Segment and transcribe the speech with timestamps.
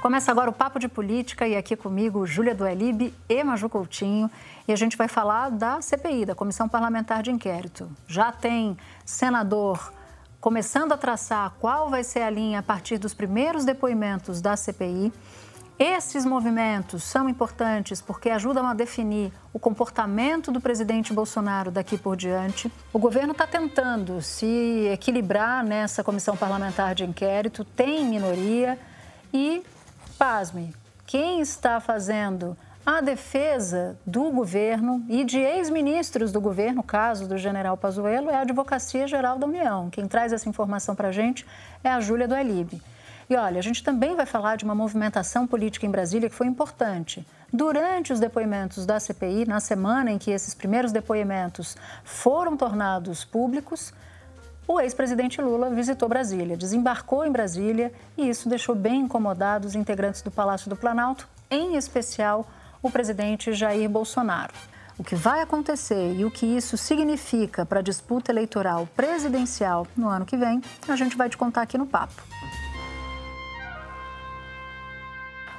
[0.00, 4.30] Começa agora o Papo de Política e aqui comigo Júlia Duelib e Maju Coutinho.
[4.66, 7.86] E a gente vai falar da CPI, da Comissão Parlamentar de Inquérito.
[8.08, 9.92] Já tem senador
[10.40, 15.12] começando a traçar qual vai ser a linha a partir dos primeiros depoimentos da CPI.
[15.78, 22.16] Esses movimentos são importantes porque ajudam a definir o comportamento do presidente Bolsonaro daqui por
[22.16, 22.72] diante.
[22.90, 28.78] O governo está tentando se equilibrar nessa comissão parlamentar de inquérito, tem minoria
[29.32, 29.62] e
[30.20, 30.74] pasme,
[31.06, 37.74] quem está fazendo a defesa do governo e de ex-ministros do governo, caso do general
[37.74, 39.88] Pazuello, é a Advocacia Geral da União.
[39.88, 41.46] Quem traz essa informação para a gente
[41.82, 42.82] é a Júlia do Elib.
[43.30, 46.46] E olha, a gente também vai falar de uma movimentação política em Brasília que foi
[46.46, 47.26] importante.
[47.50, 53.94] Durante os depoimentos da CPI, na semana em que esses primeiros depoimentos foram tornados públicos,
[54.72, 60.22] o ex-presidente Lula visitou Brasília, desembarcou em Brasília e isso deixou bem incomodados os integrantes
[60.22, 62.46] do Palácio do Planalto, em especial
[62.80, 64.54] o presidente Jair Bolsonaro.
[64.96, 70.08] O que vai acontecer e o que isso significa para a disputa eleitoral presidencial no
[70.08, 72.22] ano que vem, a gente vai te contar aqui no Papo.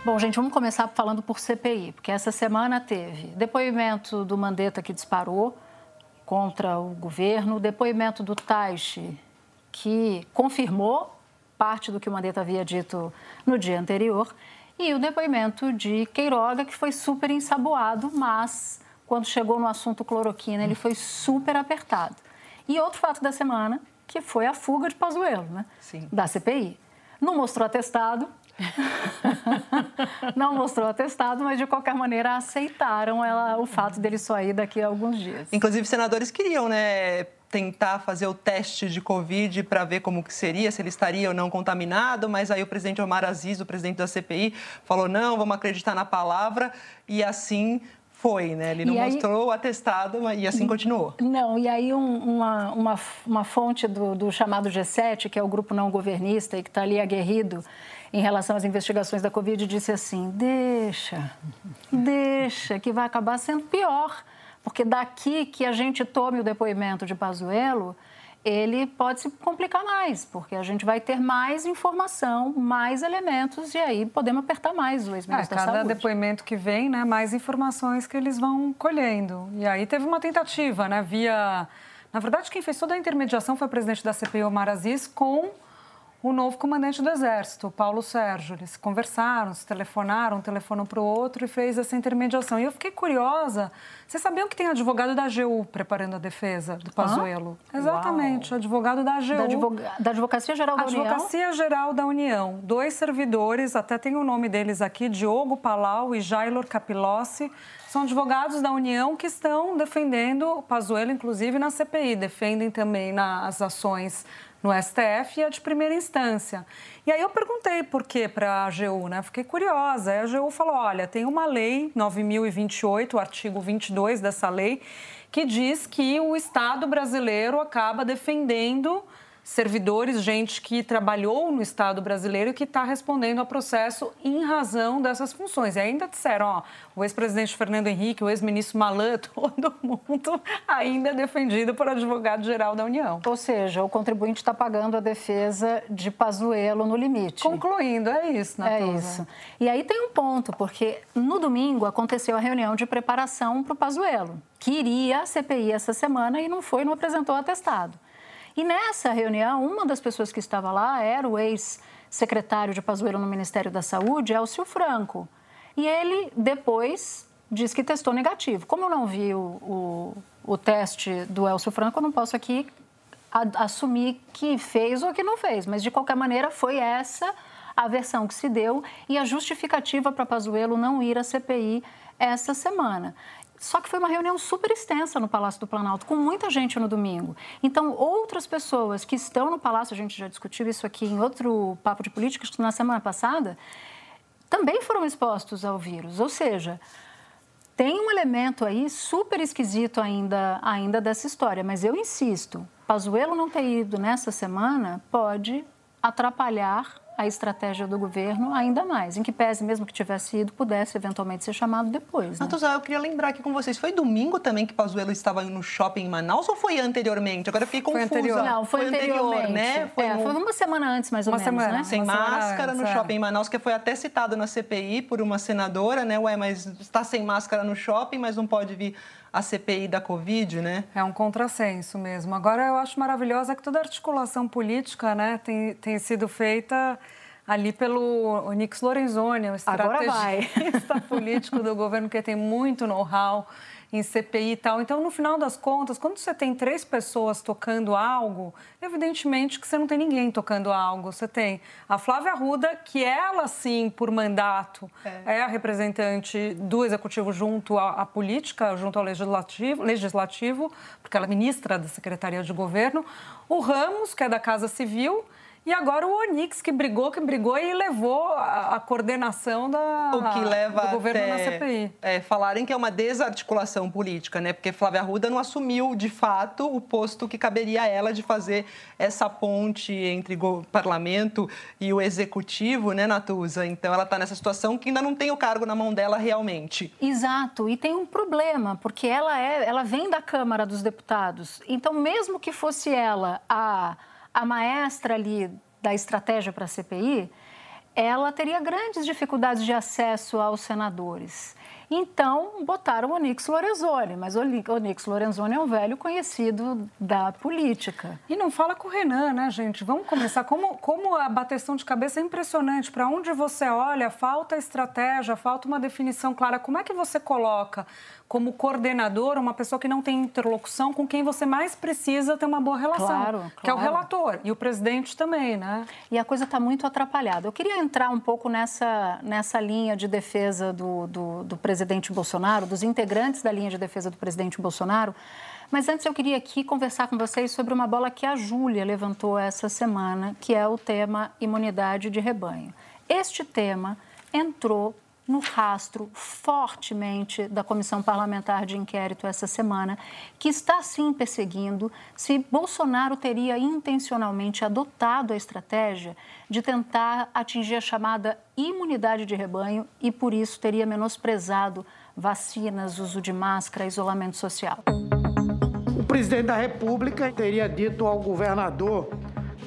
[0.05, 4.93] Bom, gente, vamos começar falando por CPI, porque essa semana teve depoimento do Mandetta que
[4.93, 5.57] disparou,
[6.31, 9.19] contra o governo, o depoimento do Taishi,
[9.69, 11.13] que confirmou
[11.57, 13.11] parte do que o Mandetta havia dito
[13.45, 14.33] no dia anterior,
[14.79, 20.63] e o depoimento de Queiroga, que foi super ensaboado, mas quando chegou no assunto cloroquina,
[20.63, 22.15] ele foi super apertado.
[22.65, 25.65] E outro fato da semana, que foi a fuga de Pazuello, né?
[25.81, 26.07] Sim.
[26.13, 26.79] Da CPI.
[27.19, 28.25] Não mostrou atestado,
[30.35, 34.81] não mostrou atestado, mas de qualquer maneira aceitaram ela, o fato dele só ir daqui
[34.81, 35.47] a alguns dias.
[35.51, 37.25] Inclusive, senadores queriam, né?
[37.51, 41.35] tentar fazer o teste de Covid para ver como que seria, se ele estaria ou
[41.35, 44.53] não contaminado, mas aí o presidente Omar Aziz, o presidente da CPI,
[44.85, 46.71] falou, não, vamos acreditar na palavra,
[47.07, 47.81] e assim
[48.21, 48.71] foi, né?
[48.71, 51.15] Ele não aí, mostrou o atestado e assim continuou.
[51.19, 55.47] Não, e aí um, uma, uma, uma fonte do, do chamado G7, que é o
[55.47, 57.65] grupo não governista e que está ali aguerrido,
[58.13, 61.31] em relação às investigações da Covid, disse assim: deixa,
[61.91, 64.23] deixa, que vai acabar sendo pior.
[64.63, 67.95] Porque daqui que a gente tome o depoimento de Pazuello,
[68.43, 73.77] ele pode se complicar mais, porque a gente vai ter mais informação, mais elementos, e
[73.77, 75.77] aí podemos apertar mais o ex-ministro é, da Saúde.
[75.79, 79.49] Cada depoimento que vem, né, mais informações que eles vão colhendo.
[79.53, 81.67] E aí teve uma tentativa, né, via...
[82.11, 85.49] Na verdade, quem fez toda a intermediação foi o presidente da CPI, Omar Aziz, com
[86.23, 88.55] o novo comandante do Exército, Paulo Sérgio.
[88.55, 92.59] Eles conversaram, se telefonaram, um telefonou para o outro e fez essa intermediação.
[92.59, 93.71] E eu fiquei curiosa.
[94.07, 97.57] Vocês sabiam que tem advogado da AGU preparando a defesa do Pazuello?
[97.73, 97.77] Ah?
[97.77, 98.59] Exatamente, Uau.
[98.59, 99.35] advogado da AGU.
[99.35, 99.91] Da, advoga...
[99.99, 101.01] da Advocacia Geral da União?
[101.01, 102.59] Advocacia Geral da União.
[102.61, 107.51] Dois servidores, até tem o nome deles aqui, Diogo Palau e Jailor Capilossi.
[107.87, 112.15] São advogados da União que estão defendendo o Pazuello, inclusive na CPI.
[112.15, 114.25] Defendem também nas ações
[114.61, 116.65] no STF e a de primeira instância.
[117.05, 119.21] E aí eu perguntei por que para a AGU, né?
[119.21, 120.11] Fiquei curiosa.
[120.11, 124.81] Aí a AGU falou: olha, tem uma lei 9028, o artigo 22 dessa lei,
[125.31, 129.03] que diz que o Estado brasileiro acaba defendendo
[129.43, 135.01] servidores, gente que trabalhou no Estado brasileiro e que está respondendo a processo em razão
[135.01, 135.75] dessas funções.
[135.75, 136.63] E ainda disseram, ó,
[136.95, 142.85] o ex-presidente Fernando Henrique, o ex-ministro Malan, todo mundo ainda é defendido por advogado-geral da
[142.85, 143.19] União.
[143.25, 147.43] Ou seja, o contribuinte está pagando a defesa de Pazuello no limite.
[147.43, 148.81] Concluindo, é isso, né?
[148.81, 149.27] É isso.
[149.59, 153.75] E aí tem um ponto, porque no domingo aconteceu a reunião de preparação para o
[153.75, 157.97] Pazuello, que iria à CPI essa semana e não foi, não apresentou atestado.
[158.55, 163.27] E nessa reunião, uma das pessoas que estava lá era o ex-secretário de Pazuello no
[163.27, 165.27] Ministério da Saúde, Elcio Franco.
[165.75, 168.65] E ele depois disse que testou negativo.
[168.65, 172.67] Como eu não vi o, o, o teste do Elcio Franco, eu não posso aqui
[173.31, 175.65] a, assumir que fez ou que não fez.
[175.65, 177.33] Mas, de qualquer maneira, foi essa
[177.75, 181.83] a versão que se deu e a justificativa para Pazuello não ir à CPI
[182.19, 183.15] essa semana.
[183.61, 186.87] Só que foi uma reunião super extensa no Palácio do Planalto, com muita gente no
[186.87, 187.37] domingo.
[187.61, 191.77] Então, outras pessoas que estão no Palácio, a gente já discutiu isso aqui em outro
[191.83, 193.55] papo de política, na semana passada,
[194.49, 196.19] também foram expostos ao vírus.
[196.19, 196.81] Ou seja,
[197.77, 201.63] tem um elemento aí super esquisito ainda, ainda dessa história.
[201.63, 205.63] Mas eu insisto, Pazuello não ter ido nessa semana pode
[206.01, 210.97] atrapalhar a estratégia do governo ainda mais, em que pese, mesmo que tivesse ido, pudesse
[210.97, 212.39] eventualmente ser chamado depois.
[212.39, 212.47] Né?
[212.73, 216.09] Eu queria lembrar aqui com vocês, foi domingo também que Pazuello estava no shopping em
[216.09, 217.49] Manaus ou foi anteriormente?
[217.49, 218.07] Agora eu fiquei confusa.
[218.07, 218.43] Foi anterior.
[218.43, 219.87] Não, foi, foi anterior, né?
[219.93, 221.83] Foi, é, foi, uma semana antes, mais ou uma menos, semana, né?
[221.83, 222.93] Sem uma máscara antes, no é.
[222.93, 226.17] shopping em Manaus, que foi até citado na CPI por uma senadora, né?
[226.17, 228.95] Ué, mas está sem máscara no shopping, mas não pode vir
[229.33, 230.83] a CPI da Covid, né?
[230.93, 232.35] É um contrassenso mesmo.
[232.35, 236.99] Agora, eu acho maravilhosa que toda articulação política né, tem, tem sido feita
[237.47, 243.47] ali pelo Onix Lorenzoni, o estrategista político do governo que tem muito know-how
[243.91, 244.81] em CPI e tal.
[244.81, 249.77] Então, no final das contas, quando você tem três pessoas tocando algo, evidentemente que você
[249.77, 251.11] não tem ninguém tocando algo.
[251.11, 251.59] Você tem
[251.89, 257.77] a Flávia Arruda, que ela, sim, por mandato, é, é a representante do Executivo junto
[257.77, 260.71] à, à, política, junto ao legislativo, legislativo,
[261.01, 263.05] porque ela é ministra da Secretaria de Governo.
[263.49, 265.25] O Ramos, que é da Casa Civil,
[265.63, 270.33] e agora o Onix, que brigou, que brigou e levou a, a coordenação da, o
[270.33, 271.93] que leva do governo até, na CPI.
[272.01, 274.53] É, falarem que é uma desarticulação política, né?
[274.53, 278.65] Porque Flávia Arruda não assumiu, de fato, o posto que caberia a ela de fazer
[278.97, 281.47] essa ponte entre o parlamento
[281.79, 283.63] e o executivo, né, Natuza?
[283.63, 286.91] Então, ela está nessa situação que ainda não tem o cargo na mão dela realmente.
[286.99, 287.69] Exato.
[287.69, 291.61] E tem um problema, porque ela, é, ela vem da Câmara dos Deputados.
[291.67, 293.95] Então, mesmo que fosse ela a
[294.33, 295.51] a maestra ali
[295.81, 297.31] da estratégia para a CPI,
[297.95, 301.55] ela teria grandes dificuldades de acesso aos senadores.
[301.93, 308.17] Então, botaram o Onix Lorenzoni, mas o Onix Lorenzoni é um velho conhecido da política.
[308.29, 309.83] E não fala com o Renan, né, gente?
[309.83, 310.45] Vamos começar.
[310.45, 312.89] Como, como a bateção de cabeça é impressionante.
[312.89, 316.57] Para onde você olha, falta estratégia, falta uma definição clara.
[316.57, 317.85] Como é que você coloca
[318.31, 322.61] como coordenador uma pessoa que não tem interlocução com quem você mais precisa ter uma
[322.61, 323.51] boa relação, claro, claro.
[323.61, 325.85] que é o relator e o presidente também, né?
[326.09, 327.45] E a coisa está muito atrapalhada.
[327.45, 332.65] Eu queria entrar um pouco nessa, nessa linha de defesa do, do, do presidente Bolsonaro,
[332.65, 335.13] dos integrantes da linha de defesa do presidente Bolsonaro,
[335.69, 339.37] mas antes eu queria aqui conversar com vocês sobre uma bola que a Júlia levantou
[339.37, 342.73] essa semana, que é o tema imunidade de rebanho.
[343.09, 343.97] Este tema
[344.31, 344.95] entrou
[345.31, 349.97] no rastro fortemente da Comissão Parlamentar de Inquérito essa semana,
[350.37, 356.15] que está sim perseguindo se Bolsonaro teria intencionalmente adotado a estratégia
[356.49, 361.85] de tentar atingir a chamada imunidade de rebanho e por isso teria menosprezado
[362.15, 364.83] vacinas, uso de máscara, isolamento social.
[365.97, 369.09] O presidente da República teria dito ao governador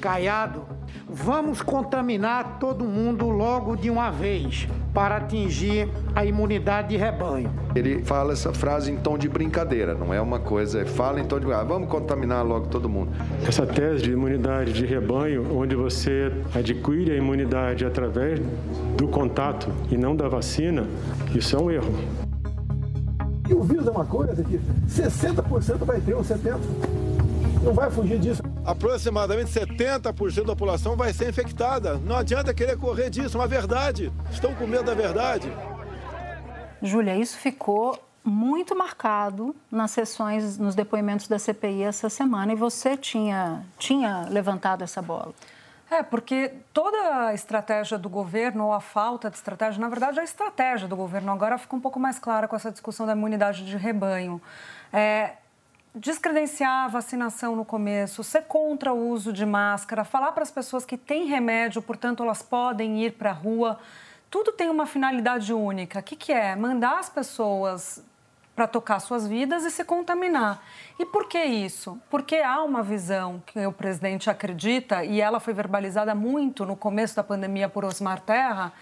[0.00, 0.73] Caiado:
[1.14, 7.50] vamos contaminar todo mundo logo de uma vez para atingir a imunidade de rebanho.
[7.74, 11.38] Ele fala essa frase em tom de brincadeira, não é uma coisa, fala em tom
[11.38, 13.12] de ah, vamos contaminar logo todo mundo.
[13.46, 18.40] Essa tese de imunidade de rebanho, onde você adquire a imunidade através
[18.96, 20.84] do contato e não da vacina,
[21.32, 21.94] isso é um erro.
[23.48, 24.58] E o vírus é uma coisa que
[24.88, 26.93] 60% vai ter, ou 70%.
[27.64, 28.42] Não vai fugir disso.
[28.62, 31.94] Aproximadamente 70% da população vai ser infectada.
[31.96, 34.12] Não adianta querer correr disso, é uma verdade.
[34.30, 35.50] Estão com medo da verdade.
[36.82, 42.98] Júlia, isso ficou muito marcado nas sessões, nos depoimentos da CPI essa semana e você
[42.98, 45.32] tinha, tinha levantado essa bola.
[45.90, 50.24] É, porque toda a estratégia do governo, ou a falta de estratégia, na verdade, a
[50.24, 53.76] estratégia do governo agora fica um pouco mais clara com essa discussão da imunidade de
[53.78, 54.40] rebanho.
[54.92, 55.32] É,
[55.94, 60.84] descredenciar a vacinação no começo, ser contra o uso de máscara, falar para as pessoas
[60.84, 63.78] que têm remédio, portanto, elas podem ir para a rua.
[64.28, 66.00] Tudo tem uma finalidade única.
[66.00, 66.56] O que, que é?
[66.56, 68.02] Mandar as pessoas
[68.56, 70.62] para tocar suas vidas e se contaminar.
[70.98, 72.00] E por que isso?
[72.08, 77.16] Porque há uma visão que o presidente acredita, e ela foi verbalizada muito no começo
[77.16, 78.72] da pandemia por Osmar Terra,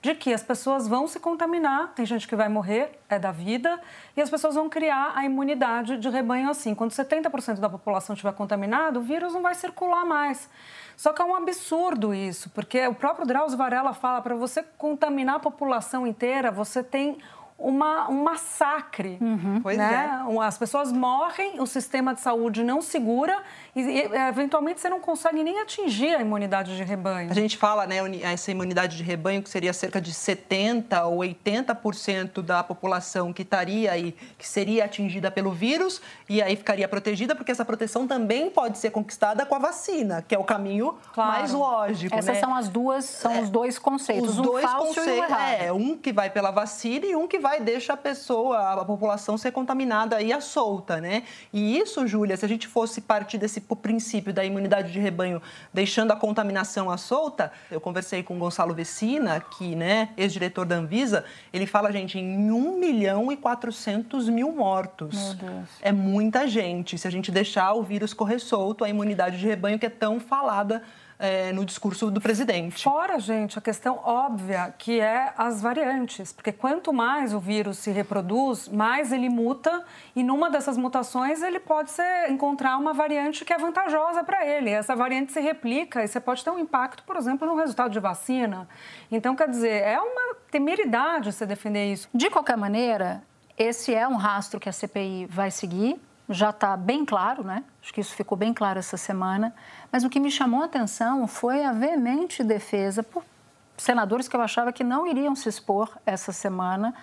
[0.00, 3.80] de que as pessoas vão se contaminar, tem gente que vai morrer, é da vida,
[4.16, 6.74] e as pessoas vão criar a imunidade de rebanho assim.
[6.74, 10.48] Quando 70% da população estiver contaminado, o vírus não vai circular mais.
[10.96, 15.36] Só que é um absurdo isso, porque o próprio Drauzio Varela fala para você contaminar
[15.36, 17.18] a população inteira, você tem
[17.58, 19.18] uma, um massacre.
[19.20, 19.60] Uhum.
[19.60, 20.22] Pois né?
[20.24, 20.38] é.
[20.42, 23.42] As pessoas morrem, o sistema de saúde não segura
[23.74, 27.30] e, eventualmente, você não consegue nem atingir a imunidade de rebanho.
[27.30, 32.42] A gente fala, né, essa imunidade de rebanho, que seria cerca de 70% ou 80%
[32.42, 37.50] da população que estaria aí, que seria atingida pelo vírus e aí ficaria protegida, porque
[37.50, 41.32] essa proteção também pode ser conquistada com a vacina, que é o caminho claro.
[41.32, 42.14] mais lógico.
[42.14, 42.40] Essas né?
[42.40, 45.24] são as duas, são é, os dois conceitos, os um dois falso conceitos, e um
[45.24, 45.62] errado.
[45.62, 49.38] É, um que vai pela vacina e um que vai deixa a pessoa, a população
[49.38, 51.22] ser contaminada aí à solta, né?
[51.52, 55.40] E isso, Júlia, se a gente fosse partir desse princípio da imunidade de rebanho,
[55.72, 60.76] deixando a contaminação à solta, eu conversei com o Gonçalo Vecina, que, né, ex-diretor da
[60.76, 65.36] Anvisa, ele fala, gente, em 1 milhão e 400 mil mortos.
[65.36, 65.68] Meu Deus.
[65.80, 66.98] É muita gente.
[66.98, 70.20] Se a gente deixar o vírus correr solto, a imunidade de rebanho que é tão
[70.20, 70.82] falada
[71.18, 72.84] é, no discurso do presidente.
[72.84, 77.90] Fora, gente, a questão óbvia que é as variantes, porque quanto mais o vírus se
[77.90, 79.84] reproduz, mais ele muta
[80.14, 84.70] e numa dessas mutações ele pode ser, encontrar uma variante que é vantajosa para ele.
[84.70, 87.98] Essa variante se replica e você pode ter um impacto, por exemplo, no resultado de
[87.98, 88.68] vacina.
[89.10, 92.08] Então, quer dizer, é uma temeridade você defender isso.
[92.14, 93.22] De qualquer maneira,
[93.56, 97.64] esse é um rastro que a CPI vai seguir já está bem claro, né?
[97.82, 99.54] Acho que isso ficou bem claro essa semana.
[99.90, 103.24] Mas o que me chamou a atenção foi a veemente defesa por
[103.76, 106.94] senadores que eu achava que não iriam se expor essa semana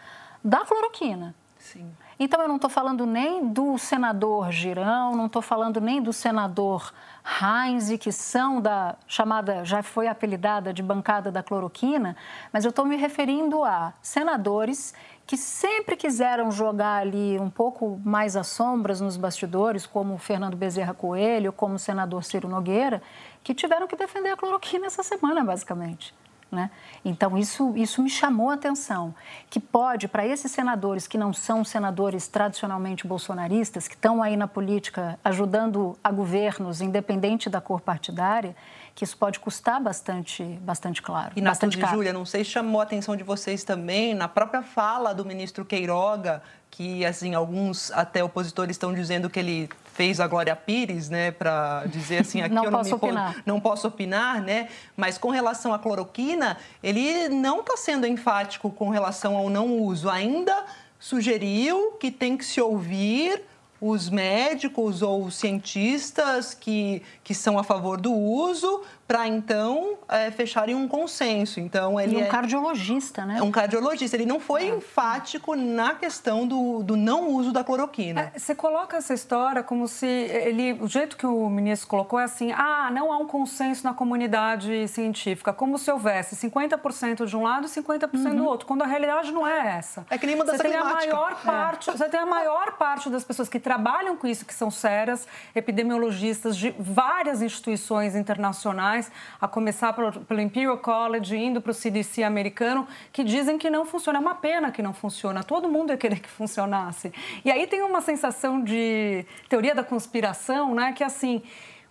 [0.44, 1.34] da cloroquina.
[1.58, 1.92] Sim.
[2.20, 6.94] Então eu não estou falando nem do senador Girão, não estou falando nem do senador
[7.42, 12.16] Heinz, que são da chamada, já foi apelidada de bancada da cloroquina,
[12.54, 14.94] mas eu estou me referindo a senadores
[15.28, 20.56] que sempre quiseram jogar ali um pouco mais às sombras nos bastidores, como o Fernando
[20.56, 23.02] Bezerra Coelho, como o senador Ciro Nogueira,
[23.44, 26.14] que tiveram que defender a cloroquina essa semana, basicamente.
[26.52, 26.70] Né?
[27.04, 29.14] Então, isso, isso me chamou a atenção,
[29.50, 34.48] que pode, para esses senadores que não são senadores tradicionalmente bolsonaristas, que estão aí na
[34.48, 38.56] política ajudando a governos, independente da cor partidária,
[38.94, 41.34] que isso pode custar bastante, bastante claro.
[41.36, 41.98] E, bastante caro.
[41.98, 45.66] Júlia, não sei se chamou a atenção de vocês também, na própria fala do ministro
[45.66, 46.42] Queiroga,
[46.76, 51.86] que, assim, alguns até opositores estão dizendo que ele fez a Glória Pires, né, para
[51.86, 53.44] dizer assim, aqui não eu não posso me opinar.
[53.46, 54.68] não posso opinar, né?
[54.98, 60.10] Mas com relação à cloroquina, ele não está sendo enfático com relação ao não uso.
[60.10, 60.66] Ainda
[61.00, 63.42] sugeriu que tem que se ouvir
[63.80, 70.32] os médicos ou os cientistas que, que são a favor do uso, para então é,
[70.32, 71.60] fecharem um consenso.
[71.60, 73.38] Então ele e um é cardiologista, né?
[73.38, 74.18] É um cardiologista.
[74.18, 74.76] Ele não foi é.
[74.76, 78.32] enfático na questão do, do não uso da cloroquina.
[78.34, 82.24] É, você coloca essa história como se ele, o jeito que o ministro colocou é
[82.24, 87.44] assim: ah, não há um consenso na comunidade científica, como se houvesse 50% de um
[87.44, 88.36] lado e 50% uhum.
[88.36, 90.06] do outro, quando a realidade não é essa.
[90.10, 91.12] É que nem mudança você tem climática.
[91.12, 94.54] A maior parte, Você tem a maior parte das pessoas que trabalham com isso, que
[94.54, 98.95] são sérias, epidemiologistas de várias instituições internacionais
[99.40, 104.20] a começar pelo Imperial College, indo para o CDC americano, que dizem que não funciona.
[104.20, 105.44] É uma pena que não funciona.
[105.44, 107.12] Todo mundo ia querer que funcionasse.
[107.44, 110.94] E aí tem uma sensação de teoria da conspiração, né?
[110.94, 111.42] Que assim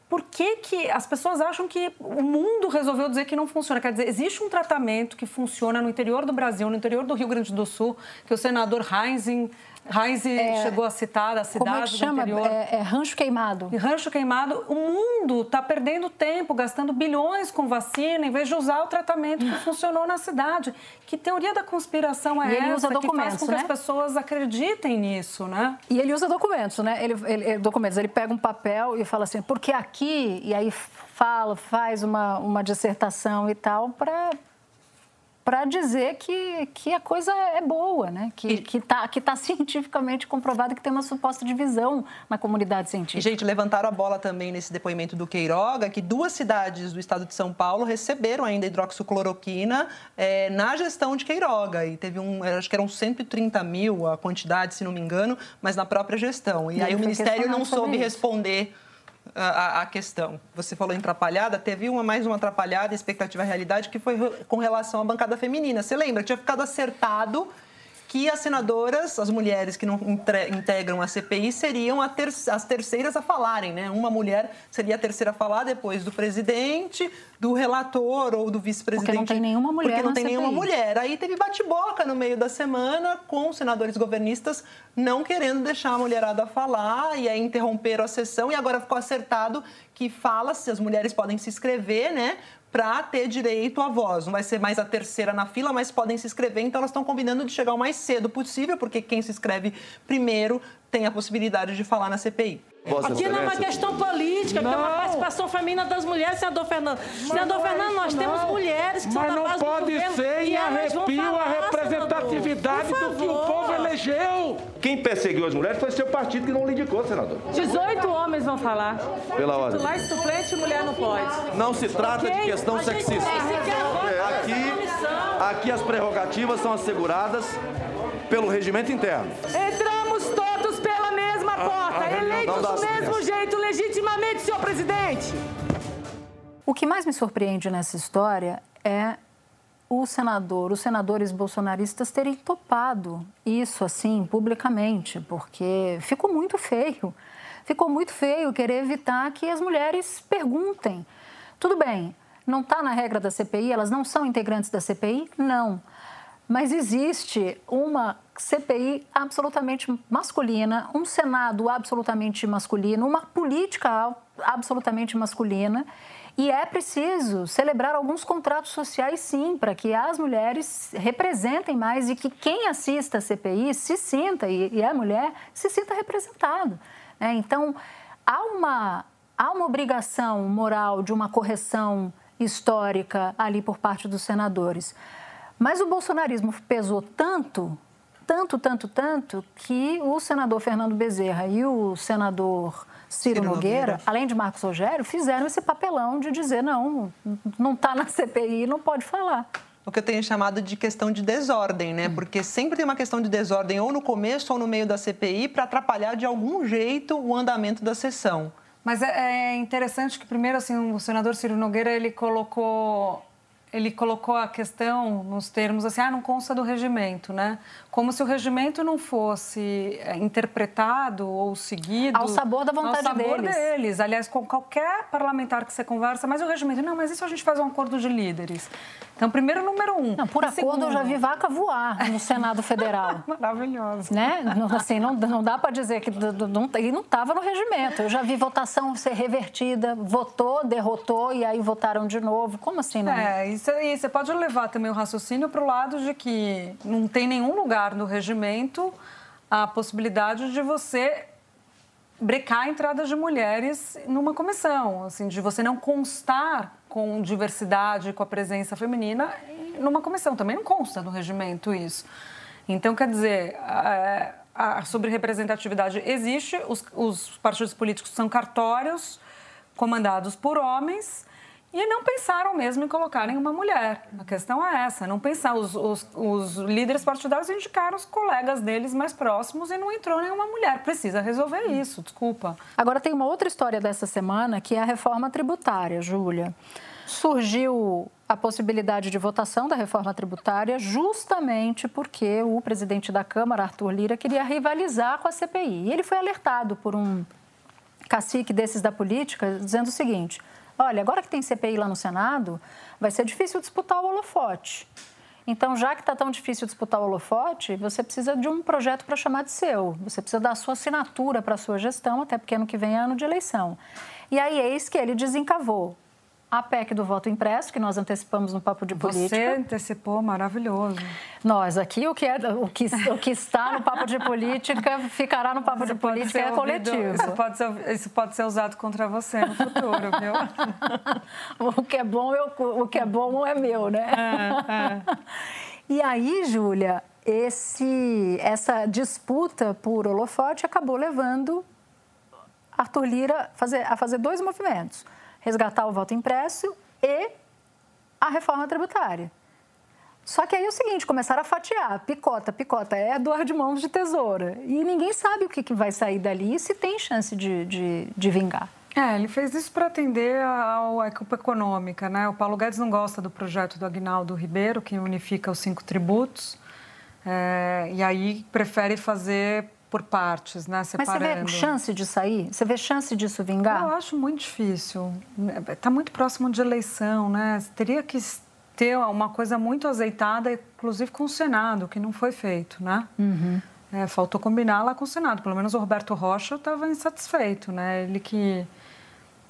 [0.08, 3.80] por que, que, as pessoas acham que o mundo resolveu dizer que não funciona?
[3.80, 7.26] Quer dizer, existe um tratamento que funciona no interior do Brasil, no interior do Rio
[7.26, 9.26] Grande do Sul, que o senador Heinz
[9.90, 12.22] Heinz é, chegou a citar a cidade como é que chama?
[12.22, 12.46] Interior.
[12.46, 13.70] É, é rancho queimado.
[13.76, 14.64] rancho queimado.
[14.68, 19.44] O mundo está perdendo tempo, gastando bilhões com vacina, em vez de usar o tratamento
[19.44, 20.74] que funcionou na cidade.
[21.06, 23.52] Que teoria da conspiração é e ele essa usa que faz com né?
[23.52, 25.78] que as pessoas acreditem nisso, né?
[25.90, 27.04] E ele usa documentos, né?
[27.04, 27.98] Ele, ele, documentos.
[27.98, 30.40] Ele pega um papel e fala assim, porque aqui...
[30.44, 34.30] E aí fala, faz uma, uma dissertação e tal para
[35.44, 38.32] para dizer que, que a coisa é boa, né?
[38.34, 43.18] que está que tá cientificamente comprovado que tem uma suposta divisão na comunidade científica.
[43.18, 47.26] E, gente, levantaram a bola também nesse depoimento do Queiroga, que duas cidades do estado
[47.26, 51.84] de São Paulo receberam ainda hidroxicloroquina é, na gestão de Queiroga.
[51.84, 55.76] E teve um, acho que eram 130 mil a quantidade, se não me engano, mas
[55.76, 56.70] na própria gestão.
[56.70, 58.74] E, e aí o Ministério não soube responder
[59.34, 60.40] a, a, questão.
[60.54, 65.00] Você falou em atrapalhada, teve uma mais uma atrapalhada, expectativa realidade, que foi com relação
[65.00, 65.82] à bancada feminina.
[65.82, 66.22] Você lembra?
[66.22, 67.48] Tinha ficado acertado
[68.14, 69.98] que as senadoras, as mulheres que não
[70.56, 73.90] integram a CPI, seriam ter as terceiras a falarem, né?
[73.90, 79.16] Uma mulher seria a terceira a falar depois do presidente, do relator ou do vice-presidente.
[79.16, 80.36] Porque não tem nenhuma mulher Porque não tem CPI.
[80.36, 80.96] nenhuma mulher.
[80.96, 84.62] Aí teve bate-boca no meio da semana com senadores governistas
[84.94, 89.64] não querendo deixar a mulherada falar e aí interromperam a sessão e agora ficou acertado
[89.92, 92.36] que fala se as mulheres podem se inscrever, né?
[92.74, 94.24] Para ter direito à voz.
[94.24, 96.64] Não vai ser mais a terceira na fila, mas podem se inscrever.
[96.64, 99.72] Então, elas estão combinando de chegar o mais cedo possível, porque quem se inscreve
[100.08, 102.60] primeiro tem a possibilidade de falar na CPI.
[103.04, 104.72] Aqui não é uma questão política, não.
[104.72, 106.98] é uma participação feminina das mulheres, senador Fernando.
[106.98, 108.22] Mas senador Fernando, nós não.
[108.22, 113.24] temos mulheres que Mas são da não pode ser em arrepio a representatividade do que
[113.24, 113.53] o povo
[113.94, 114.56] elegeu.
[114.80, 117.38] Quem perseguiu as mulheres foi seu partido que não lhe indicou, senador.
[117.52, 118.98] 18 homens vão falar.
[119.36, 119.78] Pela ordem.
[119.78, 121.56] Titular suplente, mulher não pode.
[121.56, 122.40] Não se trata okay.
[122.40, 123.30] de questão sexista.
[124.28, 127.46] Aqui, aqui as prerrogativas são asseguradas
[128.28, 129.30] pelo regimento interno.
[129.48, 135.32] Entramos todos pela mesma porta, eleitos do mesmo jeito, legitimamente, senhor presidente.
[136.66, 139.16] O que mais me surpreende nessa história é
[140.00, 147.14] o senador, os senadores bolsonaristas terem topado isso assim publicamente, porque ficou muito feio.
[147.64, 151.04] Ficou muito feio querer evitar que as mulheres perguntem.
[151.58, 152.14] Tudo bem,
[152.46, 155.30] não está na regra da CPI, elas não são integrantes da CPI?
[155.38, 155.80] Não.
[156.46, 165.86] Mas existe uma CPI absolutamente masculina, um Senado absolutamente masculino, uma política absolutamente masculina.
[166.36, 172.16] E é preciso celebrar alguns contratos sociais, sim, para que as mulheres representem mais e
[172.16, 176.78] que quem assista a CPI se sinta, e, é mulher, se sinta representado.
[177.20, 177.74] É, então,
[178.26, 179.04] há uma,
[179.38, 184.92] há uma obrigação moral de uma correção histórica ali por parte dos senadores.
[185.56, 187.78] Mas o bolsonarismo pesou tanto,
[188.26, 194.00] tanto, tanto, tanto, que o senador Fernando Bezerra e o senador Ciro, Ciro Nogueira, Nogueira,
[194.06, 197.12] além de Marcos Rogério, fizeram esse papelão de dizer não,
[197.58, 199.48] não está na CPI, não pode falar
[199.86, 202.08] o que eu tenho chamado de questão de desordem, né?
[202.08, 202.14] Hum.
[202.14, 205.48] Porque sempre tem uma questão de desordem ou no começo ou no meio da CPI
[205.48, 208.52] para atrapalhar de algum jeito o andamento da sessão.
[208.82, 213.22] Mas é, é interessante que primeiro assim o senador Ciro Nogueira ele colocou
[213.74, 217.58] ele colocou a questão nos termos assim, ah, não consta do regimento, né?
[217.90, 222.16] Como se o regimento não fosse é, interpretado ou seguido...
[222.16, 223.56] Ao sabor da vontade ao sabor deles.
[223.56, 224.00] deles.
[224.00, 226.82] Aliás, com qualquer parlamentar que você conversa, mas o regimento...
[226.82, 228.70] Não, mas isso a gente faz um acordo de líderes.
[229.16, 230.16] Então, primeiro, número um.
[230.16, 230.86] Não, por e acordo, segundo...
[230.86, 233.22] eu já vi vaca voar no Senado Federal.
[233.40, 234.12] Maravilhoso.
[234.12, 234.42] Né?
[234.74, 238.02] Assim, não, não dá para dizer que não, ele não estava no regimento.
[238.02, 242.58] Eu já vi votação ser revertida, votou, derrotou e aí votaram de novo.
[242.58, 243.12] Como assim, não?
[243.12, 247.06] É, isso aí você pode levar também o raciocínio para o lado de que não
[247.08, 248.92] tem nenhum lugar no regimento
[249.50, 251.26] a possibilidade de você
[252.20, 258.22] brecar a entrada de mulheres numa comissão, assim, de você não constar com diversidade, com
[258.22, 259.32] a presença feminina
[259.78, 260.36] numa comissão.
[260.36, 262.04] Também não consta no regimento isso.
[262.68, 269.20] Então, quer dizer, a, a sobre representatividade existe, os, os partidos políticos são cartórios
[269.76, 271.26] comandados por homens
[271.74, 274.08] e não pensaram mesmo em colocarem uma mulher.
[274.16, 275.54] A questão é essa, não pensar.
[275.54, 280.46] Os, os, os, líderes partidários indicaram os colegas deles mais próximos e não entrou nenhuma
[280.46, 280.84] mulher.
[280.84, 282.56] Precisa resolver isso, desculpa.
[282.76, 286.54] Agora tem uma outra história dessa semana que é a reforma tributária, Júlia.
[287.06, 293.90] Surgiu a possibilidade de votação da reforma tributária justamente porque o presidente da Câmara, Arthur
[293.90, 295.88] Lira, queria rivalizar com a CPI.
[295.88, 297.24] E ele foi alertado por um
[298.08, 300.40] cacique desses da política dizendo o seguinte
[300.78, 302.60] Olha, agora que tem CPI lá no Senado,
[303.00, 304.88] vai ser difícil disputar o holofote.
[305.46, 309.14] Então, já que está tão difícil disputar o holofote, você precisa de um projeto para
[309.14, 309.92] chamar de seu.
[310.02, 312.96] Você precisa dar a sua assinatura para a sua gestão, até porque ano que vem
[312.96, 313.76] é ano de eleição.
[314.30, 315.96] E aí, eis que ele desencavou
[316.58, 319.28] a PEC do voto impresso, que nós antecipamos no Papo de Política.
[319.28, 320.96] Você antecipou, maravilhoso.
[321.42, 325.52] Nós, aqui, o que, é, o que, o que está no Papo de Política ficará
[325.52, 327.14] no Papo isso de Política, é coletivo.
[327.14, 330.32] Isso pode, ser, isso pode ser usado contra você no futuro, viu?
[331.58, 334.06] o, que é bom, eu, o que é bom é meu, né?
[334.68, 335.02] É, é.
[335.86, 341.62] E aí, Júlia, esse, essa disputa por holofote acabou levando
[342.72, 345.04] Arthur Lira fazer, a fazer dois movimentos
[345.44, 347.30] resgatar o voto impresso e
[348.18, 349.30] a reforma tributária.
[350.24, 353.82] Só que aí é o seguinte, começaram a fatiar, picota, picota, é dor de mãos
[353.82, 354.58] de tesoura.
[354.64, 358.08] E ninguém sabe o que, que vai sair dali e se tem chance de, de,
[358.16, 358.70] de vingar.
[358.96, 362.26] É, ele fez isso para atender à equipe econômica, né?
[362.28, 366.56] O Paulo Guedes não gosta do projeto do Agnaldo Ribeiro, que unifica os cinco tributos,
[367.26, 370.82] é, e aí prefere fazer por partes, né?
[370.82, 371.24] Separando.
[371.24, 372.48] Mas você vê chance de sair?
[372.52, 373.80] Você vê chance disso vingar?
[373.80, 375.12] Eu acho muito difícil.
[375.68, 377.64] Está muito próximo de eleição, né?
[377.76, 378.18] Teria que
[378.74, 383.06] ter uma coisa muito azeitada, inclusive com o Senado, que não foi feito, né?
[383.16, 383.62] Uhum.
[383.92, 385.42] É, faltou combinar lá com o Senado.
[385.42, 388.02] Pelo menos o Roberto Rocha estava insatisfeito, né?
[388.02, 388.66] Ele que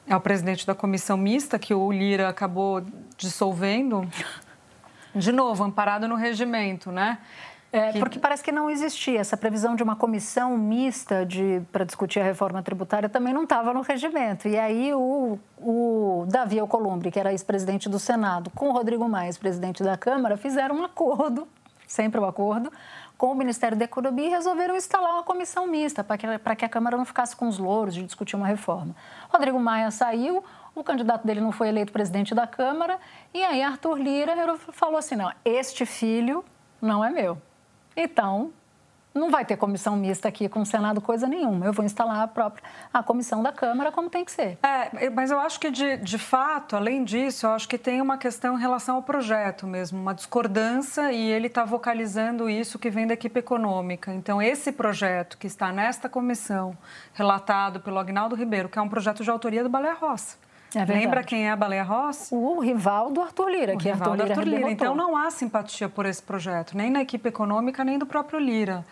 [0.07, 2.85] É o presidente da comissão mista que o Lira acabou
[3.17, 4.07] dissolvendo.
[5.15, 7.19] De novo, amparado no regimento, né?
[7.75, 7.99] É, que...
[7.99, 11.27] Porque parece que não existia essa previsão de uma comissão mista
[11.73, 14.47] para discutir a reforma tributária, também não estava no regimento.
[14.47, 19.33] E aí o, o Davi Alcolumbre, que era ex-presidente do Senado, com o Rodrigo Maia,
[19.35, 21.49] presidente da Câmara, fizeram um acordo,
[21.85, 22.73] sempre o um acordo,
[23.19, 26.65] com o Ministério da Economia e resolveram instalar uma comissão mista para que, para que
[26.65, 28.95] a Câmara não ficasse com os louros de discutir uma reforma.
[29.29, 30.45] Rodrigo Maia saiu,
[30.77, 33.01] o candidato dele não foi eleito presidente da Câmara,
[33.33, 36.45] e aí Arthur Lira falou assim: não, este filho
[36.81, 37.37] não é meu.
[37.97, 38.53] Então,
[39.15, 41.65] não vai ter comissão mista aqui com o Senado coisa nenhuma.
[41.65, 44.59] Eu vou instalar a própria a comissão da Câmara como tem que ser.
[44.63, 48.19] É, mas eu acho que de, de fato, além disso, eu acho que tem uma
[48.19, 53.07] questão em relação ao projeto mesmo, uma discordância e ele está vocalizando isso que vem
[53.07, 54.13] da equipe econômica.
[54.13, 56.77] Então, esse projeto que está nesta comissão,
[57.13, 60.37] relatado pelo Agnaldo Ribeiro, que é um projeto de autoria do Balé Roça.
[60.79, 62.35] É Lembra quem é a Baleia Rossi?
[62.35, 64.71] O rival do Arthur Lira, o que é Arthur Lira, Arthur Lira.
[64.71, 68.85] Então não há simpatia por esse projeto, nem na equipe econômica, nem do próprio Lira.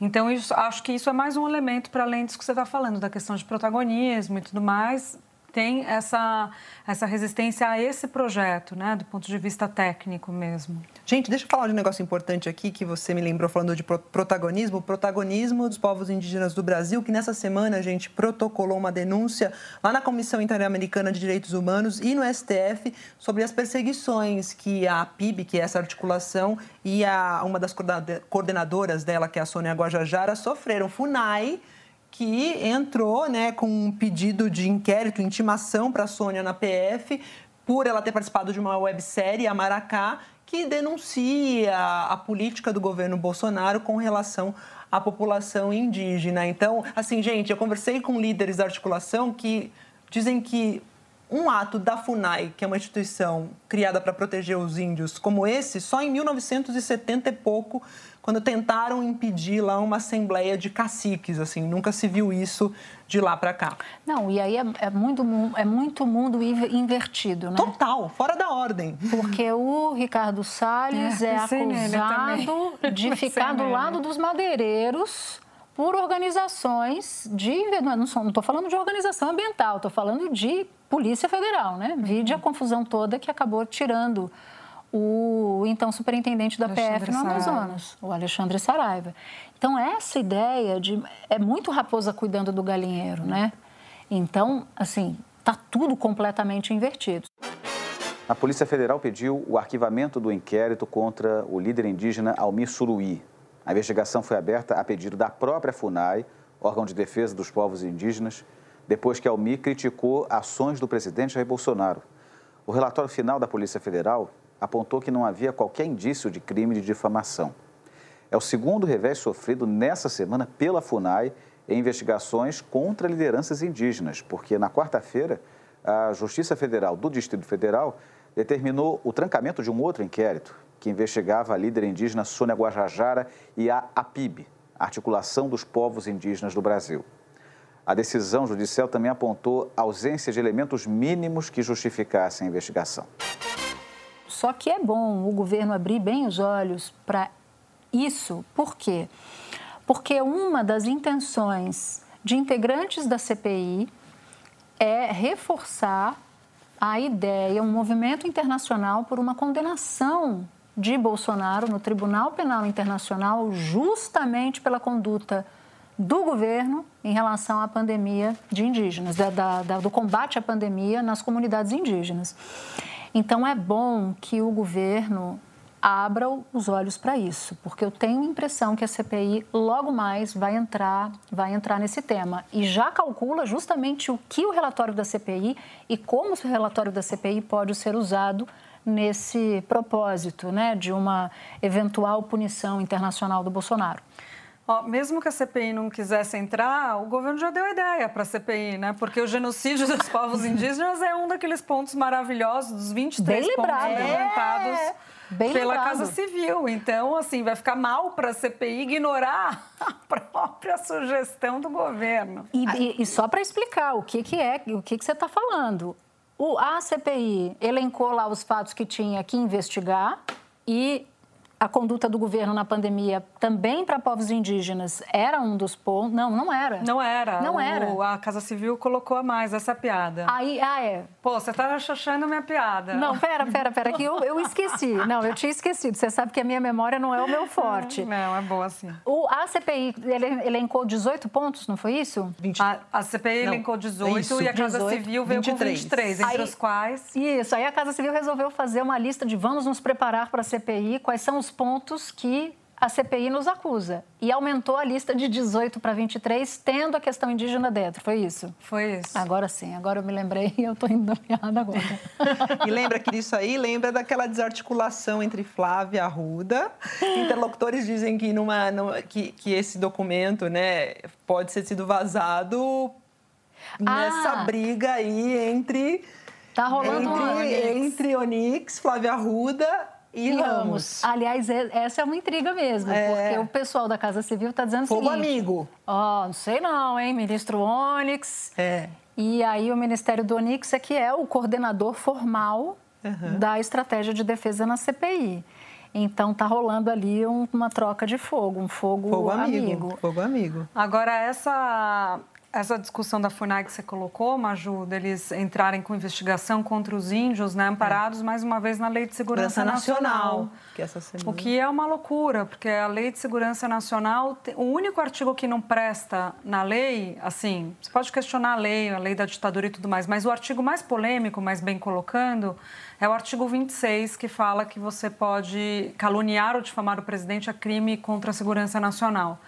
[0.00, 2.66] Então, isso, acho que isso é mais um elemento para além disso que você está
[2.66, 5.16] falando, da questão de protagonismo e tudo mais,
[5.52, 6.50] tem essa,
[6.86, 10.82] essa resistência a esse projeto, né, do ponto de vista técnico mesmo.
[11.04, 13.82] Gente, deixa eu falar de um negócio importante aqui que você me lembrou falando de
[13.82, 18.90] protagonismo, o protagonismo dos povos indígenas do Brasil, que nessa semana a gente protocolou uma
[18.90, 24.88] denúncia lá na Comissão Interamericana de Direitos Humanos e no STF sobre as perseguições que
[24.88, 27.74] a PIB, que é essa articulação, e a, uma das
[28.30, 30.88] coordenadoras dela, que é a Sônia Guajajara, sofreram.
[30.88, 31.60] FUNAI
[32.12, 37.20] que entrou né, com um pedido de inquérito, intimação para a Sônia na PF,
[37.64, 43.16] por ela ter participado de uma websérie, a Maracá, que denuncia a política do governo
[43.16, 44.54] Bolsonaro com relação
[44.90, 46.46] à população indígena.
[46.46, 49.72] Então, assim, gente, eu conversei com líderes da articulação que
[50.10, 50.82] dizem que
[51.32, 55.80] um ato da FUNAI, que é uma instituição criada para proteger os índios, como esse,
[55.80, 57.82] só em 1970 e pouco
[58.20, 62.72] quando tentaram impedir lá uma assembleia de caciques, assim, nunca se viu isso
[63.08, 63.76] de lá para cá.
[64.06, 67.56] Não, e aí é, é, muito, é muito mundo invertido, né?
[67.56, 68.96] Total, fora da ordem.
[69.10, 75.40] Porque o Ricardo Salles é, é acusado de ficar do lado dos madeireiros
[75.74, 77.54] por organizações de.
[77.80, 81.94] Não estou falando de organização ambiental, estou falando de Polícia Federal, né?
[81.98, 84.30] Vide a confusão toda que acabou tirando
[84.92, 89.14] o então superintendente da Alexandre PF no Amazonas, o Alexandre Saraiva.
[89.56, 91.02] Então, essa ideia de.
[91.30, 93.52] É muito raposa cuidando do galinheiro, né?
[94.10, 97.26] Então, assim, está tudo completamente invertido.
[98.28, 103.22] A Polícia Federal pediu o arquivamento do inquérito contra o líder indígena Almir Suruí.
[103.64, 106.26] A investigação foi aberta a pedido da própria FUNAI,
[106.60, 108.44] órgão de defesa dos povos indígenas,
[108.88, 112.02] depois que Almir criticou ações do presidente Jair Bolsonaro.
[112.66, 116.80] O relatório final da Polícia Federal apontou que não havia qualquer indício de crime de
[116.80, 117.54] difamação.
[118.30, 121.32] É o segundo revés sofrido nessa semana pela FUNAI
[121.68, 125.40] em investigações contra lideranças indígenas, porque na quarta-feira
[125.84, 127.98] a Justiça Federal do Distrito Federal
[128.34, 133.70] determinou o trancamento de um outro inquérito que investigava a líder indígena Sônia Guajajara e
[133.70, 137.04] a APIB, Articulação dos Povos Indígenas do Brasil.
[137.86, 143.06] A decisão judicial também apontou ausência de elementos mínimos que justificassem a investigação.
[144.26, 147.30] Só que é bom o governo abrir bem os olhos para
[147.92, 148.44] isso.
[148.52, 149.08] Por quê?
[149.86, 153.88] Porque uma das intenções de integrantes da CPI
[154.80, 156.20] é reforçar
[156.80, 160.44] a ideia, um movimento internacional por uma condenação
[160.76, 165.46] de Bolsonaro no Tribunal Penal Internacional, justamente pela conduta
[165.98, 171.20] do governo em relação à pandemia de indígenas, da, da, do combate à pandemia nas
[171.20, 172.34] comunidades indígenas.
[173.14, 175.38] Então é bom que o governo
[175.82, 180.32] abra os olhos para isso, porque eu tenho a impressão que a CPI logo mais
[180.32, 185.04] vai entrar, vai entrar nesse tema e já calcula justamente o que o relatório da
[185.04, 185.56] CPI
[185.88, 188.46] e como o relatório da CPI pode ser usado
[188.84, 194.02] nesse propósito, né, de uma eventual punição internacional do Bolsonaro.
[194.66, 198.24] Ó, mesmo que a CPI não quisesse entrar, o governo já deu ideia para a
[198.24, 198.94] CPI, né?
[198.96, 203.74] Porque o genocídio dos povos indígenas é um daqueles pontos maravilhosos, dos 23 Bem pontos
[203.74, 204.94] levantados é.
[205.30, 205.98] Bem pela lembrado.
[205.98, 206.68] Casa Civil.
[206.68, 212.46] Então, assim, vai ficar mal para a CPI ignorar a própria sugestão do governo.
[212.52, 215.28] E, e, e só para explicar o que, que é, o que, que você está
[215.28, 215.96] falando.
[216.44, 220.18] O, a CPI elencou lá os fatos que tinha que investigar
[220.66, 221.06] e
[221.62, 226.12] a conduta do governo na pandemia também para povos indígenas era um dos pontos.
[226.12, 226.82] Não, não era.
[226.82, 227.40] Não era.
[227.40, 228.12] Não o, era.
[228.14, 230.26] A Casa Civil colocou a mais essa piada.
[230.28, 231.04] Aí, ah, é.
[231.22, 232.94] Pô, você tá achando minha piada.
[232.94, 234.92] Não, pera, pera, pera, que eu, eu esqueci.
[235.06, 235.96] Não, eu tinha esquecido.
[235.96, 238.04] Você sabe que a minha memória não é o meu forte.
[238.04, 238.92] Não, é boa assim.
[239.04, 242.34] O, a CPI ele, elencou 18 pontos, não foi isso?
[242.40, 242.60] 20.
[242.60, 245.58] A, a CPI não, elencou 18 isso, e a Casa 18, Civil veio 23.
[245.60, 247.14] com 23, entre aí, os quais...
[247.14, 250.44] Isso, aí a Casa Civil resolveu fazer uma lista de vamos nos preparar para a
[250.44, 254.04] CPI, quais são os pontos que a CPI nos acusa.
[254.20, 258.02] E aumentou a lista de 18 para 23, tendo a questão indígena dentro.
[258.02, 258.52] Foi isso?
[258.58, 259.16] Foi isso.
[259.16, 261.78] Agora sim, agora eu me lembrei e eu estou indo da piada agora.
[262.66, 266.72] e lembra que isso aí lembra daquela desarticulação entre Flávia e Arruda.
[267.00, 272.90] Interlocutores dizem que, numa, numa, que, que esse documento né, pode ter sido vazado
[273.78, 274.44] nessa ah.
[274.44, 276.04] briga aí entre.
[276.52, 277.10] Tá rolando
[277.40, 281.02] entre, entre Onix, Flávia Arruda e, e Ramos.
[281.04, 283.30] Aliás, é, essa é uma intriga mesmo, é.
[283.30, 285.28] porque o pessoal da Casa Civil está dizendo Fogo o seguinte...
[285.28, 285.68] amigo.
[285.86, 287.14] Ó, oh, não sei não, hein?
[287.14, 288.52] Ministro Onyx.
[288.56, 288.88] É.
[289.16, 293.38] E aí o Ministério do Onyx é que é o coordenador formal uhum.
[293.38, 295.44] da estratégia de defesa na CPI.
[295.94, 299.98] Então tá rolando ali um, uma troca de fogo, um fogo, fogo amigo, amigo.
[300.00, 300.68] Fogo amigo.
[300.74, 302.18] Agora essa
[302.52, 307.54] essa discussão da FUNAI que você colocou, Maju, deles entrarem com investigação contra os índios,
[307.54, 308.22] né, amparados é.
[308.22, 310.50] mais uma vez na Lei de Segurança Nacional.
[310.74, 311.30] Que semana...
[311.30, 315.48] O que é uma loucura, porque a Lei de Segurança Nacional, o único artigo que
[315.48, 319.70] não presta na lei, assim, você pode questionar a lei, a lei da ditadura e
[319.70, 322.54] tudo mais, mas o artigo mais polêmico, mais bem colocando,
[323.00, 327.54] é o artigo 26, que fala que você pode caluniar ou difamar o presidente a
[327.54, 329.40] crime contra a segurança nacional.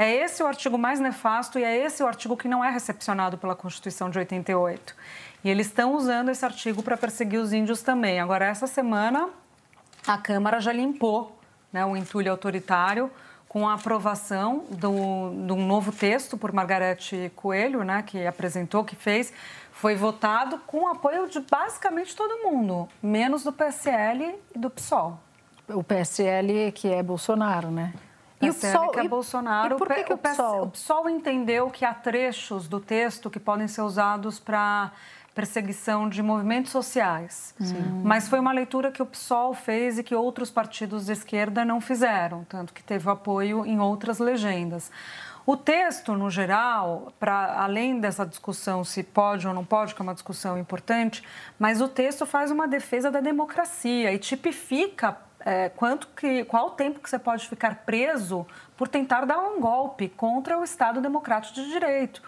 [0.00, 3.36] É esse o artigo mais nefasto e é esse o artigo que não é recepcionado
[3.36, 4.94] pela Constituição de 88.
[5.44, 8.18] E eles estão usando esse artigo para perseguir os índios também.
[8.18, 9.28] Agora, essa semana,
[10.06, 11.38] a Câmara já limpou
[11.70, 13.10] né, o entulho autoritário
[13.46, 19.34] com a aprovação de um novo texto por Margarete Coelho, né, que apresentou, que fez,
[19.70, 25.20] foi votado com apoio de basicamente todo mundo, menos do PSL e do PSOL.
[25.68, 27.92] O PSL que é Bolsonaro, né?
[28.40, 30.62] E o PSOL, e, Bolsonaro, e por que, que o, PSOL?
[30.62, 34.92] o PSOL entendeu que há trechos do texto que podem ser usados para
[35.34, 37.54] perseguição de movimentos sociais.
[37.60, 38.02] Sim.
[38.02, 41.80] Mas foi uma leitura que o PSOL fez e que outros partidos de esquerda não
[41.80, 44.90] fizeram, tanto que teve apoio em outras legendas.
[45.46, 50.04] O texto, no geral, para além dessa discussão se pode ou não pode, que é
[50.04, 51.24] uma discussão importante,
[51.58, 56.70] mas o texto faz uma defesa da democracia e tipifica é, quanto que, qual o
[56.70, 61.54] tempo que você pode ficar preso por tentar dar um golpe contra o Estado Democrático
[61.54, 62.22] de Direito.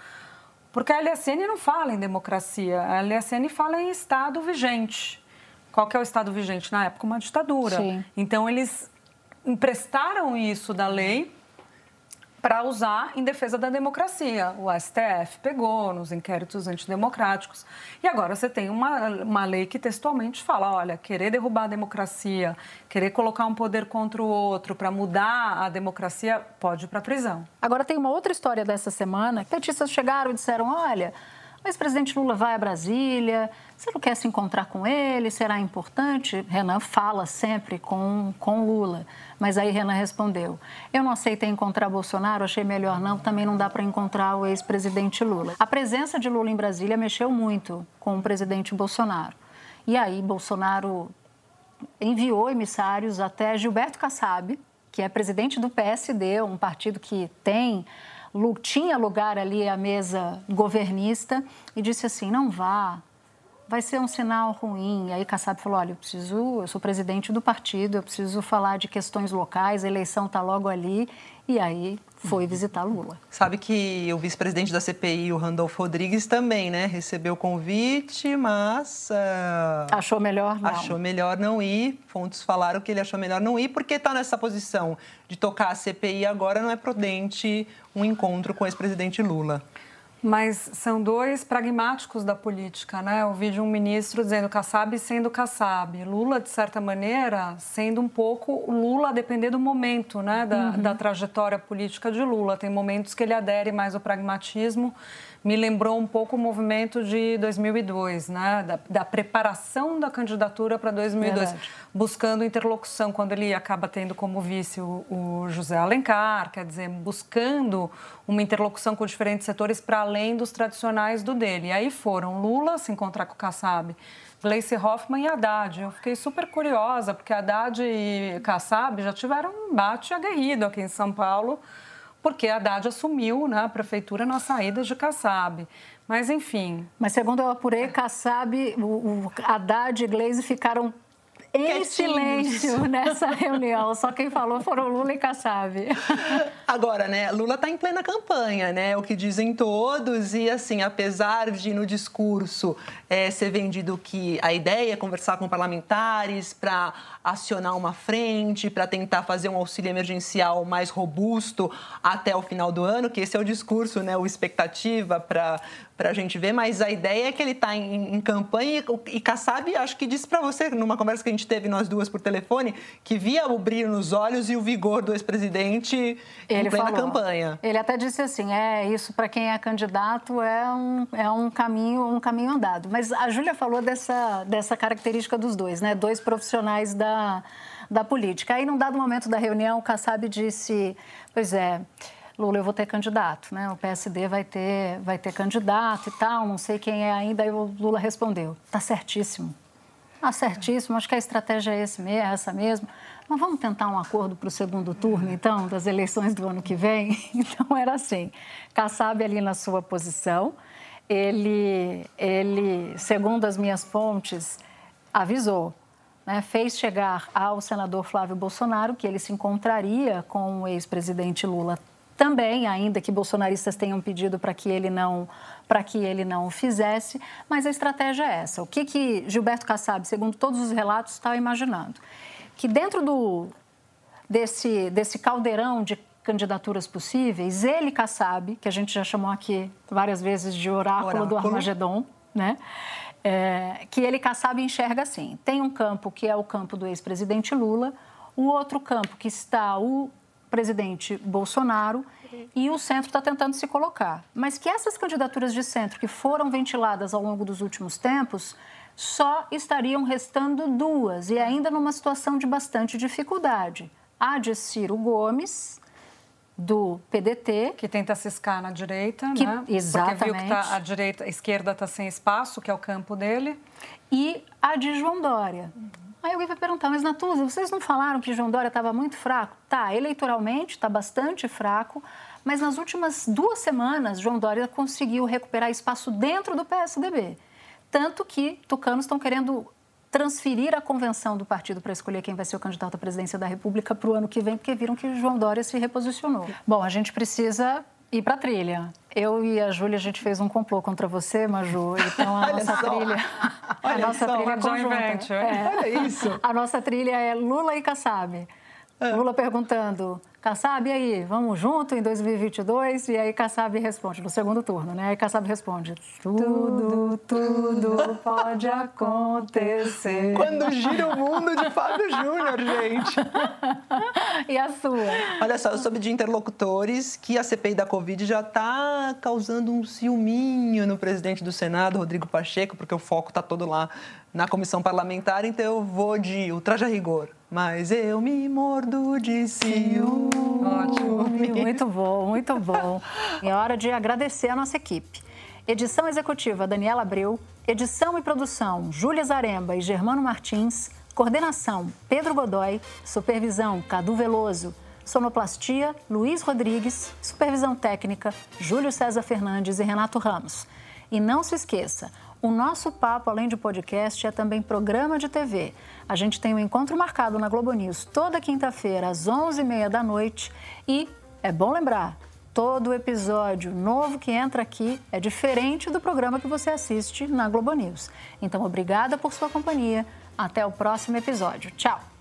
[0.72, 5.22] Porque a LSN não fala em democracia, a LSN fala em Estado vigente.
[5.70, 6.72] Qual que é o Estado vigente?
[6.72, 7.76] Na época, uma ditadura.
[7.76, 8.04] Sim.
[8.16, 8.90] Então, eles
[9.44, 11.34] emprestaram isso da lei
[12.42, 14.52] para usar em defesa da democracia.
[14.58, 17.64] O STF pegou nos inquéritos antidemocráticos.
[18.02, 22.56] E agora você tem uma, uma lei que textualmente fala: olha, querer derrubar a democracia,
[22.88, 27.02] querer colocar um poder contra o outro para mudar a democracia, pode ir para a
[27.02, 27.46] prisão.
[27.60, 29.44] Agora tem uma outra história dessa semana.
[29.44, 31.14] Petistas chegaram e disseram: olha.
[31.64, 35.30] O ex-presidente Lula vai a Brasília, você não quer se encontrar com ele?
[35.30, 36.44] Será importante?
[36.48, 39.06] Renan fala sempre com, com Lula.
[39.38, 40.58] Mas aí Renan respondeu:
[40.92, 45.22] Eu não aceitei encontrar Bolsonaro, achei melhor não, também não dá para encontrar o ex-presidente
[45.22, 45.54] Lula.
[45.56, 49.36] A presença de Lula em Brasília mexeu muito com o presidente Bolsonaro.
[49.86, 51.10] E aí Bolsonaro
[52.00, 54.58] enviou emissários até Gilberto Kassab,
[54.90, 57.84] que é presidente do PSD, um partido que tem
[58.62, 61.44] tinha lugar ali à mesa governista,
[61.76, 63.00] e disse assim: não vá,
[63.68, 65.12] vai ser um sinal ruim.
[65.12, 68.88] Aí Kassab falou: olha, eu preciso, eu sou presidente do partido, eu preciso falar de
[68.88, 71.08] questões locais, a eleição está logo ali.
[71.48, 73.18] E aí foi visitar Lula.
[73.30, 79.08] Sabe que o vice-presidente da CPI, o Randolfo Rodrigues, também, né, recebeu o convite, mas.
[79.10, 80.70] Uh, achou melhor não.
[80.70, 81.98] Achou melhor não ir.
[82.06, 84.96] Fontes falaram que ele achou melhor não ir, porque está nessa posição
[85.28, 89.62] de tocar a CPI agora, não é prudente um encontro com o ex-presidente Lula.
[90.22, 93.22] Mas são dois pragmáticos da política, né?
[93.22, 96.04] Eu ouvi de um ministro dizendo Kassab sendo Kassab.
[96.04, 100.46] Lula, de certa maneira, sendo um pouco Lula a depender do momento, né?
[100.46, 100.78] Da, uhum.
[100.80, 102.56] da trajetória política de Lula.
[102.56, 104.94] Tem momentos que ele adere mais ao pragmatismo
[105.44, 108.62] me lembrou um pouco o movimento de 2002, né?
[108.62, 111.70] da, da preparação da candidatura para 2002, Verdade.
[111.92, 117.90] buscando interlocução, quando ele acaba tendo como vice o, o, José Alencar, quer dizer, buscando
[118.26, 121.68] uma interlocução com diferentes setores para além dos tradicionais do dele.
[121.68, 123.96] E aí foram Lula se encontrar com o Kassab,
[124.40, 125.82] Gleice Hoffmann e Haddad.
[125.82, 130.88] Eu fiquei super curiosa, porque Haddad e Kassab já tiveram um embate aguerrido aqui em
[130.88, 131.58] São Paulo,
[132.22, 135.66] porque Haddad assumiu né, a prefeitura na saída de Kassab.
[136.06, 136.88] Mas, enfim.
[136.98, 140.94] Mas, segundo eu apurei, Kassab, o, o Haddad e Gleisi ficaram
[141.54, 143.94] em silêncio nessa reunião.
[143.94, 145.88] Só quem falou foram Lula e Kassab.
[146.66, 148.96] Agora, né, Lula está em plena campanha, né?
[148.96, 150.34] O que dizem todos.
[150.34, 152.76] E, assim, apesar de no discurso
[153.08, 158.86] é, ser vendido que a ideia é conversar com parlamentares para acionar uma frente, para
[158.86, 161.70] tentar fazer um auxílio emergencial mais robusto
[162.02, 165.60] até o final do ano, que esse é o discurso, né, o expectativa para
[165.96, 169.16] para a gente ver, mas a ideia é que ele está em, em, campanha e,
[169.16, 172.08] e Kassab, acho que disse para você, numa conversa que a gente teve nós duas
[172.08, 172.74] por telefone,
[173.04, 176.92] que via o brilho nos olhos e o vigor do ex-presidente em plena falou.
[176.92, 177.58] campanha.
[177.62, 182.06] Ele até disse assim, é, isso para quem é candidato é um, é um, caminho,
[182.06, 182.88] um caminho andado.
[182.90, 185.94] Mas a Júlia falou dessa, dessa característica dos dois, né?
[185.94, 187.44] Dois profissionais da,
[187.90, 188.54] da política.
[188.54, 190.96] Aí, num dado momento da reunião, o Kassab disse,
[191.34, 191.80] pois é...
[192.38, 193.70] Lula, eu vou ter candidato, né?
[193.70, 197.42] O PSD vai ter, vai ter candidato e tal, não sei quem é ainda.
[197.42, 199.54] Aí o Lula respondeu: tá certíssimo.
[200.20, 202.86] Tá certíssimo, acho que a estratégia é esse é essa mesmo.
[203.28, 206.74] Mas vamos tentar um acordo para o segundo turno, então, das eleições do ano que
[206.74, 207.18] vem?
[207.34, 208.30] Então, era assim:
[208.72, 210.54] Kassab ali na sua posição,
[211.08, 214.58] ele, ele segundo as minhas fontes,
[215.12, 215.74] avisou
[216.26, 221.78] né, fez chegar ao senador Flávio Bolsonaro que ele se encontraria com o ex-presidente Lula
[222.16, 225.28] também, ainda que bolsonaristas tenham pedido para que ele não
[225.66, 228.62] para que ele não o fizesse, mas a estratégia é essa.
[228.62, 231.94] O que, que Gilberto Kassab, segundo todos os relatos, estava imaginando?
[232.56, 233.48] Que dentro do,
[234.28, 240.20] desse, desse caldeirão de candidaturas possíveis, ele, Kassab, que a gente já chamou aqui várias
[240.20, 241.26] vezes de oráculo, oráculo.
[241.26, 242.58] do Armagedon, né?
[243.24, 245.38] É, que ele, Kassab, enxerga assim.
[245.44, 247.94] Tem um campo que é o campo do ex-presidente Lula,
[248.36, 250.10] o outro campo que está o
[250.52, 252.04] presidente Bolsonaro
[252.54, 254.22] e o centro está tentando se colocar.
[254.34, 258.54] Mas que essas candidaturas de centro que foram ventiladas ao longo dos últimos tempos
[258.94, 263.90] só estariam restando duas e ainda numa situação de bastante dificuldade.
[264.20, 265.80] A de Ciro Gomes,
[266.56, 267.74] do PDT.
[267.76, 269.64] Que tenta ciscar na direita, que, né?
[269.68, 270.18] Exatamente.
[270.18, 273.16] Porque viu que tá, a, direita, a esquerda está sem espaço, que é o campo
[273.16, 273.58] dele.
[274.10, 275.72] E a de João Dória.
[275.74, 275.90] Uhum.
[276.22, 279.56] Aí alguém vai perguntar, mas Natuza, vocês não falaram que João Dória estava muito fraco?
[279.68, 282.00] Tá, eleitoralmente está bastante fraco,
[282.44, 287.36] mas nas últimas duas semanas, João Dória conseguiu recuperar espaço dentro do PSDB.
[287.90, 289.66] Tanto que tucanos estão querendo
[290.12, 293.46] transferir a convenção do partido para escolher quem vai ser o candidato à presidência da
[293.46, 296.46] República para o ano que vem, porque viram que João Dória se reposicionou.
[296.66, 298.92] Bom, a gente precisa ir para a trilha.
[299.16, 301.96] Eu e a Júlia, a gente fez um complô contra você, Maju.
[301.96, 302.90] Então, a nossa só.
[302.90, 303.16] trilha...
[303.82, 305.34] a nossa só, trilha é conjunta.
[305.34, 305.76] É.
[305.78, 306.40] Olha isso.
[306.42, 308.46] A nossa trilha é Lula e Kassab.
[309.00, 309.16] É.
[309.16, 313.10] Lula perguntando, Kassab, e aí, vamos junto em 2022?
[313.10, 315.10] E aí Kassab responde, no segundo turno, né?
[315.10, 320.34] Aí Kassab responde, tudo, tudo pode acontecer.
[320.34, 323.16] Quando gira o mundo de Fábio Júnior, gente.
[324.50, 324.98] e a sua?
[325.40, 329.84] Olha só, eu soube de interlocutores que a CPI da Covid já está causando um
[329.84, 333.88] ciúminho no presidente do Senado, Rodrigo Pacheco, porque o foco está todo lá
[334.34, 337.28] na comissão parlamentar, então eu vou de ultraje a rigor.
[337.48, 340.31] Mas eu me mordo de ciúme.
[340.36, 341.28] Ótimo.
[341.62, 343.00] Muito bom, muito bom.
[343.42, 345.22] É hora de agradecer a nossa equipe.
[345.66, 352.80] Edição executiva Daniela Abreu, edição e produção Júlia Zaremba e Germano Martins, coordenação Pedro Godoy,
[353.04, 360.66] supervisão Cadu Veloso, sonoplastia Luiz Rodrigues, supervisão técnica Júlio César Fernandes e Renato Ramos.
[361.10, 362.10] E não se esqueça,
[362.42, 365.72] o nosso papo, além de podcast, é também programa de TV.
[366.08, 370.52] A gente tem um encontro marcado na Globo News toda quinta-feira, às 11h30 da noite.
[370.86, 371.08] E
[371.40, 372.16] é bom lembrar,
[372.52, 377.72] todo episódio novo que entra aqui é diferente do programa que você assiste na Globo
[377.72, 378.10] News.
[378.42, 380.04] Então, obrigada por sua companhia.
[380.36, 381.70] Até o próximo episódio.
[381.72, 382.11] Tchau!